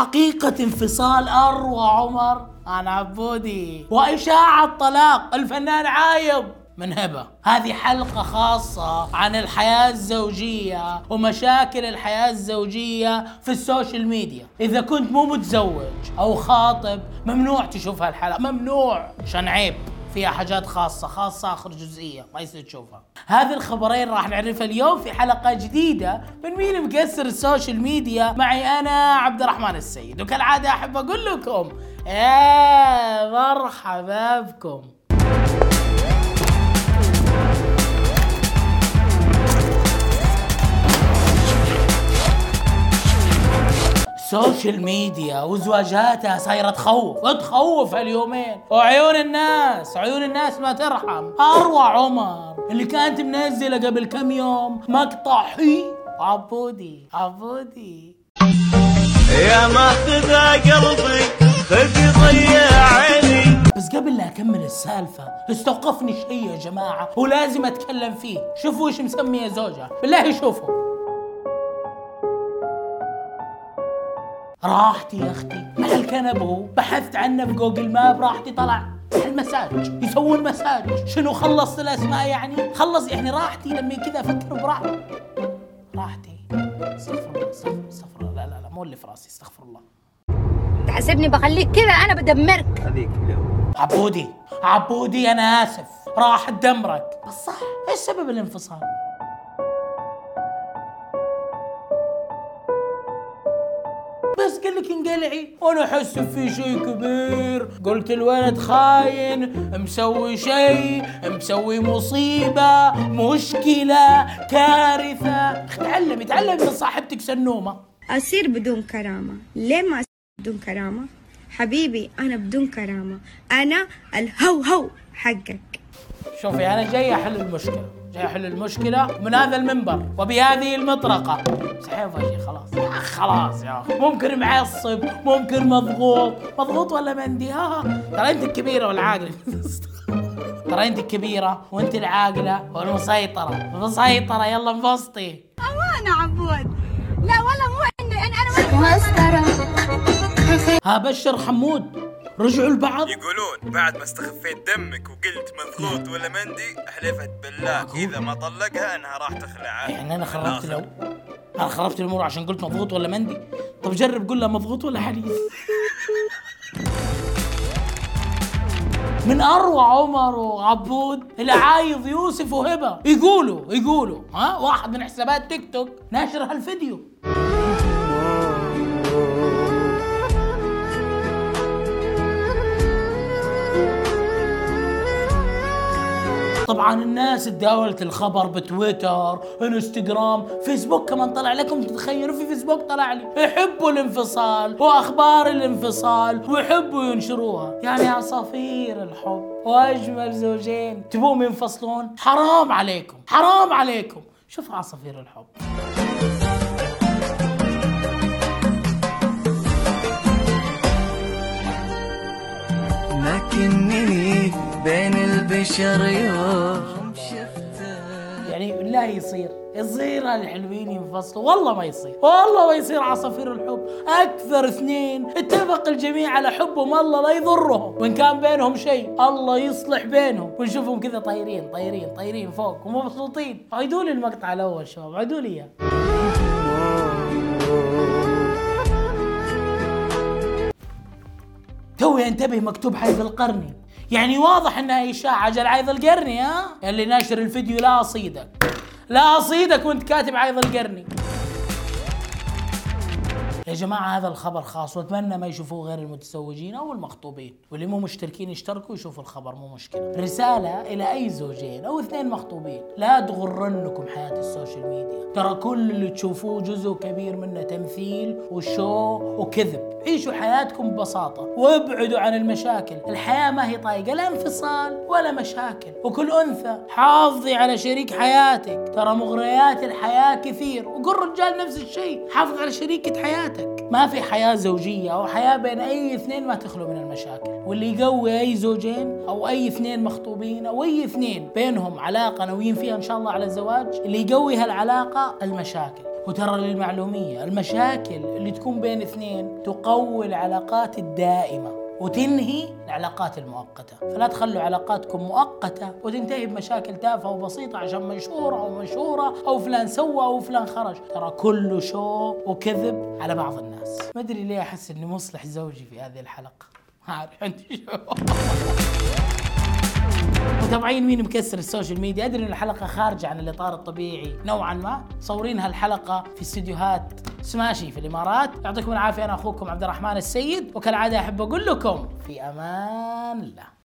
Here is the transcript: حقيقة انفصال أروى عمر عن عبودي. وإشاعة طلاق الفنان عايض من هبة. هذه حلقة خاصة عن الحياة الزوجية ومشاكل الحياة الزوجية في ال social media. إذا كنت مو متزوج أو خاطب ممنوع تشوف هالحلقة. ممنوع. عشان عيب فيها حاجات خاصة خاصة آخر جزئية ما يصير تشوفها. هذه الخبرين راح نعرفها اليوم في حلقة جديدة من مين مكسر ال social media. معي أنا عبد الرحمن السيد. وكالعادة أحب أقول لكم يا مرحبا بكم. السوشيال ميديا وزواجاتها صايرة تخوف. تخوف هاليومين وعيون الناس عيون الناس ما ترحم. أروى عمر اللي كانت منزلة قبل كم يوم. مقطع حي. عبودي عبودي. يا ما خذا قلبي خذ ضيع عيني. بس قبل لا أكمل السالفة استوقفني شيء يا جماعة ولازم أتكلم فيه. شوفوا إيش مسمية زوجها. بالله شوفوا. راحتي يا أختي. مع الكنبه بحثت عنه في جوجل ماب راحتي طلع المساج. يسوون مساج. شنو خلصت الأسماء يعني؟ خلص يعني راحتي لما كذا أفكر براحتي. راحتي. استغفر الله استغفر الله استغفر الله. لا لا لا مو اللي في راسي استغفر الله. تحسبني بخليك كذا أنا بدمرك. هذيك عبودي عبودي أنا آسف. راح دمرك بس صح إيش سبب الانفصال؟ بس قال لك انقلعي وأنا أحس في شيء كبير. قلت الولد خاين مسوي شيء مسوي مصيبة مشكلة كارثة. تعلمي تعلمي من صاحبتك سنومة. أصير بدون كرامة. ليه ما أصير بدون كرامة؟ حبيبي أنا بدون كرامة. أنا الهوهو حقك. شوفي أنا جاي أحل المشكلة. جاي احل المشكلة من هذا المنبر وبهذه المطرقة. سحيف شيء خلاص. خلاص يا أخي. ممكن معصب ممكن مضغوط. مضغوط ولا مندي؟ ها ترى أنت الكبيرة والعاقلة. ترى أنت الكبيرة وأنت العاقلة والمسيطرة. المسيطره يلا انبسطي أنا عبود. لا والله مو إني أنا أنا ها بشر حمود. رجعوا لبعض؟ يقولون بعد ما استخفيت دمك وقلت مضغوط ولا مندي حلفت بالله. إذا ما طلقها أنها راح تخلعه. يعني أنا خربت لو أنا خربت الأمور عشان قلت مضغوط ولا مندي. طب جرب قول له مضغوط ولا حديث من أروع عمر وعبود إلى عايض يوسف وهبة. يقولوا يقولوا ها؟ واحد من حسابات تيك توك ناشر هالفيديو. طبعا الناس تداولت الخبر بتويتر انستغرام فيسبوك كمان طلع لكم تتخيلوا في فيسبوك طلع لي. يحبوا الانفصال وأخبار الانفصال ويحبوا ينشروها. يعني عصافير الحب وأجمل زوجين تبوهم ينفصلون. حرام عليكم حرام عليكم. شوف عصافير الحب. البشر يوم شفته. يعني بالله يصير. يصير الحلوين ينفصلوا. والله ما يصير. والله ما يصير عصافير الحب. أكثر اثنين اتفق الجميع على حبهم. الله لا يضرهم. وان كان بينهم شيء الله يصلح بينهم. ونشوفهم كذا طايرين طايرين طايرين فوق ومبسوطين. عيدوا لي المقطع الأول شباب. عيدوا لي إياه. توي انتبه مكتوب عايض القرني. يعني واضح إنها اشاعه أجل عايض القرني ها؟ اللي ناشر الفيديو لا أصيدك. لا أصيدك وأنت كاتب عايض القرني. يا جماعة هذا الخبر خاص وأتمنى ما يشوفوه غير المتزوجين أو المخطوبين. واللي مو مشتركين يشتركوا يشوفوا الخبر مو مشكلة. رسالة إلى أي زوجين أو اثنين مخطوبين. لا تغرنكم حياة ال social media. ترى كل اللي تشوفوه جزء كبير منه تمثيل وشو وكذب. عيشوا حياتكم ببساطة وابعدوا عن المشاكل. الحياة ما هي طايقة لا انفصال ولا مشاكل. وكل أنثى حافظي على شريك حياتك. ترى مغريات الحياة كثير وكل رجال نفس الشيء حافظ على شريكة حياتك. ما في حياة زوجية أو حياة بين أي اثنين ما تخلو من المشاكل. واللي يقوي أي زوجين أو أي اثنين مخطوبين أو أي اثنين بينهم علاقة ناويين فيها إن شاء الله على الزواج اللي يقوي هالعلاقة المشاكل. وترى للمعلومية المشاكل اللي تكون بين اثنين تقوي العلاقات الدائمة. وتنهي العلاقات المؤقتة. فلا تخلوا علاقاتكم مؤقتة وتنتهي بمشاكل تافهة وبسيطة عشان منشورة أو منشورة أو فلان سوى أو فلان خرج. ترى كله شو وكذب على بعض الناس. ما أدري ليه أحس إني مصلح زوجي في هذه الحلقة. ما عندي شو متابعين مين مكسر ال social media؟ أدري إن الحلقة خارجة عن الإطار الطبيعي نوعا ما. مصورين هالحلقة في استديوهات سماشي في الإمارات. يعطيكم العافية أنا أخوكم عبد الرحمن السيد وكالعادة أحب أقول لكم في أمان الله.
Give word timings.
حقيقة 0.00 0.54
انفصال 0.60 1.28
أروى 1.28 1.88
عمر 1.90 2.46
عن 2.66 2.88
عبودي. 2.88 3.86
وإشاعة 3.90 4.76
طلاق 4.78 5.34
الفنان 5.34 5.86
عايض 5.86 6.44
من 6.76 6.98
هبة. 6.98 7.26
هذه 7.44 7.72
حلقة 7.72 8.22
خاصة 8.22 9.16
عن 9.16 9.34
الحياة 9.34 9.88
الزوجية 9.88 11.02
ومشاكل 11.10 11.84
الحياة 11.84 12.30
الزوجية 12.30 13.26
في 13.42 13.50
ال 13.50 13.58
social 13.58 14.08
media. 14.08 14.46
إذا 14.60 14.80
كنت 14.80 15.12
مو 15.12 15.24
متزوج 15.24 16.18
أو 16.18 16.34
خاطب 16.34 17.00
ممنوع 17.26 17.64
تشوف 17.66 18.02
هالحلقة. 18.02 18.38
ممنوع. 18.38 19.10
عشان 19.22 19.48
عيب 19.48 19.74
فيها 20.14 20.30
حاجات 20.30 20.66
خاصة 20.66 21.08
خاصة 21.08 21.52
آخر 21.52 21.70
جزئية 21.70 22.26
ما 22.34 22.40
يصير 22.40 22.62
تشوفها. 22.62 23.02
هذه 23.26 23.54
الخبرين 23.54 24.10
راح 24.10 24.28
نعرفها 24.28 24.64
اليوم 24.64 25.00
في 25.02 25.12
حلقة 25.12 25.52
جديدة 25.52 26.20
من 26.44 26.50
مين 26.50 26.84
مكسر 26.84 27.26
ال 27.26 27.34
social 27.34 27.82
media. 27.82 28.32
معي 28.32 28.66
أنا 28.66 29.14
عبد 29.14 29.42
الرحمن 29.42 29.76
السيد. 29.76 30.20
وكالعادة 30.20 30.68
أحب 30.68 30.96
أقول 30.96 31.24
لكم 31.24 31.72
يا 32.06 33.30
مرحبا 33.30 34.40
بكم. 34.40 34.82
السوشيال 44.30 44.82
ميديا 44.82 45.42
وزواجاتها 45.42 46.38
صايرة 46.38 46.70
تخوف. 46.70 47.18
تخوف 47.28 47.94
هاليومين 47.94 48.60
وعيون 48.70 49.16
الناس 49.16 49.96
عيون 49.96 50.22
الناس 50.22 50.58
ما 50.58 50.72
ترحم. 50.72 51.30
أروى 51.40 51.82
عمر 51.82 52.54
اللي 52.70 52.84
كانت 52.84 53.20
منزلة 53.20 53.86
قبل 53.86 54.04
كم 54.04 54.30
يوم. 54.30 54.80
مقطع 54.88 55.42
حي. 55.42 55.84
عبودي 56.20 57.08
عبودي. 57.14 58.16
يا 59.48 59.68
ما 59.68 59.88
خذا 59.88 60.52
قلبي 60.52 61.22
خذ 61.68 62.20
ضيع 62.20 62.84
عيني. 62.84 63.62
بس 63.76 63.88
قبل 63.96 64.16
لا 64.16 64.26
أكمل 64.26 64.64
السالفة 64.64 65.24
استوقفني 65.50 66.12
شيء 66.12 66.50
يا 66.50 66.56
جماعة 66.56 67.08
ولازم 67.16 67.64
أتكلم 67.64 68.14
فيه. 68.14 68.38
شوفوا 68.62 68.88
إيش 68.88 69.00
مسمية 69.00 69.48
زوجها. 69.48 69.90
بالله 70.02 70.40
شوفوا. 70.40 70.89
راحتي 74.64 75.16
يا 75.16 75.30
أختي. 75.30 75.66
مع 75.78 75.86
الكنبه 75.86 76.68
بحثت 76.76 77.16
عنه 77.16 77.46
في 77.46 77.52
جوجل 77.52 77.92
ماب 77.92 78.20
راحتي 78.20 78.50
طلع 78.52 78.82
المساج. 79.14 80.02
يسوون 80.02 80.42
مساج. 80.42 81.06
شنو 81.06 81.32
خلصت 81.32 81.78
الأسماء 81.78 82.28
يعني؟ 82.28 82.74
خلص 82.74 83.08
يعني 83.08 83.30
راحتي 83.30 83.68
لما 83.68 83.94
كذا 83.94 84.20
أفكر 84.20 84.54
براحتي. 84.54 85.00
راحتي. 85.96 86.40
استغفر 86.80 87.30
الله 87.34 87.50
استغفر 87.50 87.70
الله 87.70 87.88
استغفر 87.88 88.20
الله. 88.20 88.32
لا 88.32 88.46
لا 88.50 88.60
لا 88.60 88.68
مو 88.68 88.82
اللي 88.82 88.96
في 88.96 89.06
راسي 89.06 89.28
استغفر 89.28 89.62
الله. 89.62 89.80
تحسبني 90.86 91.28
بخليك 91.28 91.70
كذا 91.70 91.92
أنا 91.92 92.14
بدمرك. 92.14 92.80
هذيك 92.80 93.10
عبودي 93.76 94.26
عبودي 94.62 95.30
أنا 95.30 95.42
آسف. 95.42 95.86
راح 96.18 96.50
دمرك 96.50 97.20
بس 97.26 97.34
صح 97.46 97.60
إيش 97.88 97.98
سبب 97.98 98.30
الانفصال؟ 98.30 98.80
بس 104.50 104.58
قال 104.58 104.74
لك 104.76 104.90
انقلعي 104.90 105.48
وأنا 105.60 105.84
أحس 105.84 106.18
في 106.18 106.54
شيء 106.54 106.78
كبير. 106.78 107.68
قلت 107.84 108.10
الولد 108.10 108.58
خاين 108.58 109.70
مسوي 109.78 110.36
شيء 110.36 111.02
مسوي 111.24 111.80
مصيبة 111.80 112.90
مشكلة 113.08 114.26
كارثة. 114.50 115.66
تعلمي 115.76 116.24
تعلمي 116.24 116.64
من 116.64 116.70
صاحبتك 116.70 117.20
سنومة. 117.20 117.80
أصير 118.10 118.48
بدون 118.48 118.82
كرامة. 118.82 119.34
ليه 119.56 119.82
ما 119.82 119.94
أصير 120.00 120.40
بدون 120.40 120.58
كرامة؟ 120.66 121.02
حبيبي 121.50 122.10
أنا 122.18 122.36
بدون 122.36 122.66
كرامة. 122.66 123.18
أنا 123.52 123.86
الهوهو 124.14 124.90
حقك. 125.14 125.60
شوفي 126.42 126.66
أنا 126.66 126.92
جاي 126.92 127.14
أحل 127.14 127.40
المشكلة. 127.40 127.99
جاي 128.12 128.26
احل 128.26 128.46
المشكلة 128.46 129.18
من 129.22 129.34
هذا 129.34 129.56
المنبر 129.56 130.06
وبهذه 130.18 130.74
المطرقة. 130.74 131.44
سحيف 131.80 132.18
شيء 132.20 132.38
خلاص. 132.46 132.70
خلاص 133.14 133.62
يا 133.64 133.80
أخي. 133.80 133.98
ممكن 133.98 134.38
معصب 134.38 135.04
ممكن 135.24 135.68
مضغوط. 135.68 136.34
مضغوط 136.58 136.92
ولا 136.92 137.14
مندي؟ 137.14 137.50
ها 137.50 137.82
ترى 138.12 138.30
أنت 138.30 138.42
الكبيرة 138.44 138.86
والعاقلة. 138.88 139.30
ترى 140.70 140.88
أنت 140.88 140.98
الكبيرة 140.98 141.62
وأنت 141.72 141.94
العاقلة 141.94 142.70
والمسيطرة. 142.74 143.54
المسيطره 143.74 144.46
يلا 144.46 144.70
انبسطي 144.70 145.44
أنا 146.00 146.14
عبود. 146.22 146.74
لا 147.22 147.34
والله 147.42 147.68
مو 147.68 147.84
إني 148.00 148.14
أنا 148.26 148.36
أنا 148.36 149.44
ها 150.84 150.98
بشر 150.98 151.38
حمود. 151.38 151.99
رجعوا 152.38 152.68
لبعض؟ 152.68 153.08
يقولون 153.08 153.72
بعد 153.74 153.96
ما 153.96 154.02
استخفيت 154.02 154.70
دمك 154.76 155.08
وقلت 155.10 155.54
مضغوط 155.58 156.08
ولا 156.08 156.28
مندي 156.28 156.76
حلفت 156.88 157.30
بالله. 157.42 157.94
إذا 157.94 158.20
ما 158.20 158.34
طلقها 158.34 158.96
أنها 158.96 159.18
راح 159.18 159.32
تخلعه. 159.32 159.90
يعني 159.90 160.14
أنا 160.14 160.24
خربت 160.24 160.64
لو 160.64 160.84
أنا 161.58 161.68
خربت 161.68 162.00
الأمور 162.00 162.22
عشان 162.22 162.46
قلت 162.46 162.64
مضغوط 162.64 162.92
ولا 162.92 163.08
مندي. 163.08 163.36
طب 163.82 163.94
جرب 163.94 164.28
قول 164.28 164.40
له 164.40 164.46
مضغوط 164.46 164.84
ولا 164.84 165.00
حديث 165.00 165.32
من 169.26 169.40
أروع 169.40 169.92
عمر 169.92 170.38
وعبود 170.38 171.32
إلى 171.38 171.52
عايض 171.52 172.06
يوسف 172.06 172.52
وهبة. 172.52 172.98
يقولوا 173.04 173.74
يقولوا 173.74 174.22
ها؟ 174.34 174.56
واحد 174.56 174.90
من 174.92 175.04
حسابات 175.04 175.48
تيك 175.48 175.72
توك 175.72 175.88
ناشر 176.10 176.42
هالفيديو. 176.42 177.00
طبعا 186.90 187.02
الناس 187.02 187.44
تداولت 187.44 188.02
الخبر 188.02 188.46
بتويتر 188.46 189.38
انستغرام 189.62 190.46
فيسبوك 190.64 191.08
كمان 191.08 191.32
طلع 191.32 191.52
لكم 191.52 191.82
تتخيلوا 191.82 192.36
في 192.36 192.46
فيسبوك 192.46 192.82
طلع 192.82 193.12
لي. 193.12 193.24
يحبوا 193.36 193.90
الانفصال 193.90 194.82
وأخبار 194.82 195.46
الانفصال 195.46 196.50
ويحبوا 196.50 197.02
ينشروها. 197.02 197.74
يعني 197.82 198.08
عصافير 198.08 199.02
الحب 199.02 199.62
وأجمل 199.64 200.32
زوجين 200.32 201.08
تبوهم 201.10 201.42
ينفصلون. 201.42 202.10
حرام 202.18 202.72
عليكم 202.72 203.16
حرام 203.26 203.72
عليكم. 203.72 204.20
شوف 204.48 204.70
عصافير 204.70 205.20
الحب. 205.20 205.69
البشر 215.60 216.04
يوم 216.08 217.12
شفته. 217.14 218.50
يعني 218.50 218.72
بالله 218.72 219.04
يصير. 219.04 219.50
يصير 219.74 220.34
الحلوين 220.34 220.90
ينفصلوا. 220.90 221.44
والله 221.44 221.74
ما 221.74 221.84
يصير. 221.84 222.14
والله 222.22 222.66
ما 222.66 222.74
يصير 222.74 223.00
عصافير 223.00 223.52
الحب. 223.52 223.86
أكثر 224.08 224.68
اثنين 224.68 225.26
اتفق 225.36 225.88
الجميع 225.88 226.30
على 226.30 226.50
حبهم. 226.50 226.94
الله 226.94 227.22
لا 227.22 227.30
يضرهم. 227.30 227.96
وان 227.96 228.14
كان 228.14 228.40
بينهم 228.40 228.76
شيء 228.76 229.28
الله 229.28 229.58
يصلح 229.58 230.04
بينهم. 230.04 230.52
ونشوفهم 230.58 231.00
كذا 231.00 231.18
طايرين 231.18 231.68
طايرين 231.72 232.14
طايرين 232.16 232.50
فوق 232.50 232.86
ومبسوطين. 232.86 233.68
عيدوا 233.72 234.02
لي 234.02 234.10
المقطع 234.10 234.52
الأول 234.52 234.88
شباب. 234.88 235.14
عيدوا 235.14 235.40
لي 235.40 235.48
إياه. 235.48 235.68
توي 241.98 242.28
انتبه 242.28 242.60
مكتوب 242.60 242.94
عايض 242.94 243.20
القرني. 243.20 243.74
يعني 244.10 244.38
واضح 244.38 244.78
إنها 244.78 245.10
اشاعه 245.10 245.48
أجل 245.48 245.66
عايض 245.66 245.90
القرني 245.90 246.40
ها؟ 246.40 246.64
اللي 246.84 247.04
ناشر 247.04 247.38
الفيديو 247.38 247.76
لا 247.78 248.00
أصيدك. 248.00 248.48
لا 249.08 249.38
أصيدك 249.38 249.84
وأنت 249.86 250.02
كاتب 250.02 250.36
عايض 250.36 250.58
القرني. 250.58 251.06
يا 253.70 253.74
جماعة 253.74 254.18
هذا 254.18 254.28
الخبر 254.28 254.62
خاص 254.62 254.96
وأتمنى 254.96 255.38
ما 255.38 255.46
يشوفوه 255.46 255.88
غير 255.88 255.98
المتزوجين 255.98 256.74
أو 256.74 256.92
المخطوبين. 256.92 257.56
واللي 257.70 257.86
مو 257.86 257.98
مشتركين 257.98 258.50
يشتركوا 258.50 258.94
يشوفوا 258.94 259.22
الخبر 259.22 259.54
مو 259.54 259.68
مشكلة. 259.68 260.12
رسالة 260.16 260.80
إلى 260.80 261.12
أي 261.12 261.28
زوجين 261.28 261.84
أو 261.84 262.00
اثنين 262.00 262.28
مخطوبين. 262.28 262.82
لا 262.96 263.20
تغرنكم 263.20 264.06
حياة 264.14 264.38
ال 264.38 264.45
social 264.45 264.86
media. 264.86 265.32
ترى 265.34 265.54
كل 265.54 265.90
اللي 265.90 266.08
تشوفوه 266.10 266.60
جزء 266.60 266.92
كبير 266.92 267.36
منه 267.36 267.62
تمثيل 267.62 268.40
وشو 268.50 269.18
وكذب. 269.42 269.90
عيشوا 270.06 270.32
حياتكم 270.32 270.90
ببساطة 270.90 271.42
وابعدوا 271.42 272.18
عن 272.18 272.34
المشاكل. 272.34 272.96
الحياة 273.08 273.50
ما 273.50 273.68
هي 273.68 273.78
طايقة 273.78 274.14
لا 274.14 274.28
انفصال 274.28 275.06
ولا 275.08 275.32
مشاكل. 275.32 275.92
وكل 276.04 276.30
أنثى 276.32 276.78
حافظي 276.88 277.54
على 277.54 277.78
شريك 277.78 278.14
حياتك. 278.14 278.92
ترى 278.94 279.14
مغريات 279.14 279.82
الحياة 279.82 280.34
كثير 280.34 280.88
وكل 280.88 281.12
رجال 281.12 281.58
نفس 281.58 281.76
الشيء 281.76 282.28
حافظ 282.30 282.58
على 282.58 282.72
شريكة 282.72 283.22
حياتك. 283.22 283.59
ما 283.90 284.06
في 284.06 284.20
حياة 284.20 284.54
زوجية 284.54 285.10
أو 285.10 285.26
حياة 285.26 285.56
بين 285.56 285.80
أي 285.80 286.14
اثنين 286.14 286.46
ما 286.46 286.54
تخلو 286.54 286.88
من 286.88 286.96
المشاكل. 286.96 287.50
واللي 287.66 288.00
يقوي 288.00 288.40
أي 288.40 288.56
زوجين 288.56 289.24
أو 289.28 289.48
أي 289.48 289.68
اثنين 289.68 290.04
مخطوبين 290.04 290.66
أو 290.66 290.84
أي 290.84 291.04
اثنين 291.04 291.48
بينهم 291.54 291.98
علاقة 291.98 292.44
ناويين 292.44 292.74
فيها 292.74 292.96
إن 292.96 293.02
شاء 293.02 293.18
الله 293.18 293.30
على 293.30 293.44
الزواج 293.44 293.86
اللي 294.04 294.20
يقوي 294.20 294.56
هالعلاقة 294.56 295.34
المشاكل. 295.42 296.02
وترى 296.26 296.60
للمعلومية 296.60 297.44
المشاكل 297.44 298.24
اللي 298.36 298.50
تكون 298.50 298.80
بين 298.80 299.02
اثنين 299.02 299.62
تقوي 299.62 300.26
العلاقات 300.26 300.98
الدائمة. 300.98 301.79
وتنهي 302.00 302.68
العلاقات 302.84 303.38
المؤقتة. 303.38 303.96
فلا 303.96 304.26
تخلوا 304.26 304.62
علاقاتكم 304.62 305.18
مؤقتة 305.18 305.92
وتنتهي 306.04 306.46
بمشاكل 306.46 306.96
تافهة 306.96 307.30
وبسيطة 307.30 307.78
عشان 307.78 308.02
منشورة 308.02 308.56
أو 308.56 308.78
منشورة 308.78 309.34
أو 309.46 309.58
فلان 309.58 309.86
سوى 309.86 310.24
أو 310.24 310.40
فلان 310.40 310.66
خرج. 310.66 310.96
ترى 311.14 311.30
كله 311.30 311.80
شو 311.80 312.34
وكذب 312.46 313.18
على 313.20 313.34
بعض 313.34 313.58
الناس. 313.58 314.00
ما 314.14 314.20
أدري 314.20 314.44
ليه 314.44 314.60
أحس 314.60 314.90
إني 314.90 315.06
مصلح 315.06 315.46
زوجي 315.46 315.84
في 315.84 316.00
هذه 316.00 316.20
الحلقة. 316.20 316.66
ما 317.08 317.28
عندي 317.42 317.86
شو 317.86 317.96
متابعين 320.62 321.06
مين 321.06 321.22
مكسر 321.22 321.58
ال 321.58 321.64
social 321.64 322.00
media؟ 322.00 322.24
أدري 322.24 322.42
إن 322.42 322.48
الحلقة 322.48 322.86
خارجة 322.86 323.28
عن 323.28 323.40
الإطار 323.40 323.74
الطبيعي 323.74 324.36
نوعا 324.44 324.74
ما. 324.74 325.04
مصورين 325.18 325.58
هالحلقة 325.58 326.24
في 326.36 326.42
استديوهات 326.42 327.20
سماشي 327.42 327.90
في 327.90 328.00
الإمارات. 328.00 328.50
يعطيكم 328.64 328.92
العافية 328.92 329.24
أنا 329.24 329.34
أخوكم 329.34 329.70
عبد 329.70 329.82
الرحمن 329.82 330.16
السيد 330.16 330.76
وكالعادة 330.76 331.18
أحب 331.18 331.42
أقول 331.42 331.66
لكم 331.66 332.08
في 332.26 332.42
أمان 332.42 333.40
الله. 333.40 333.70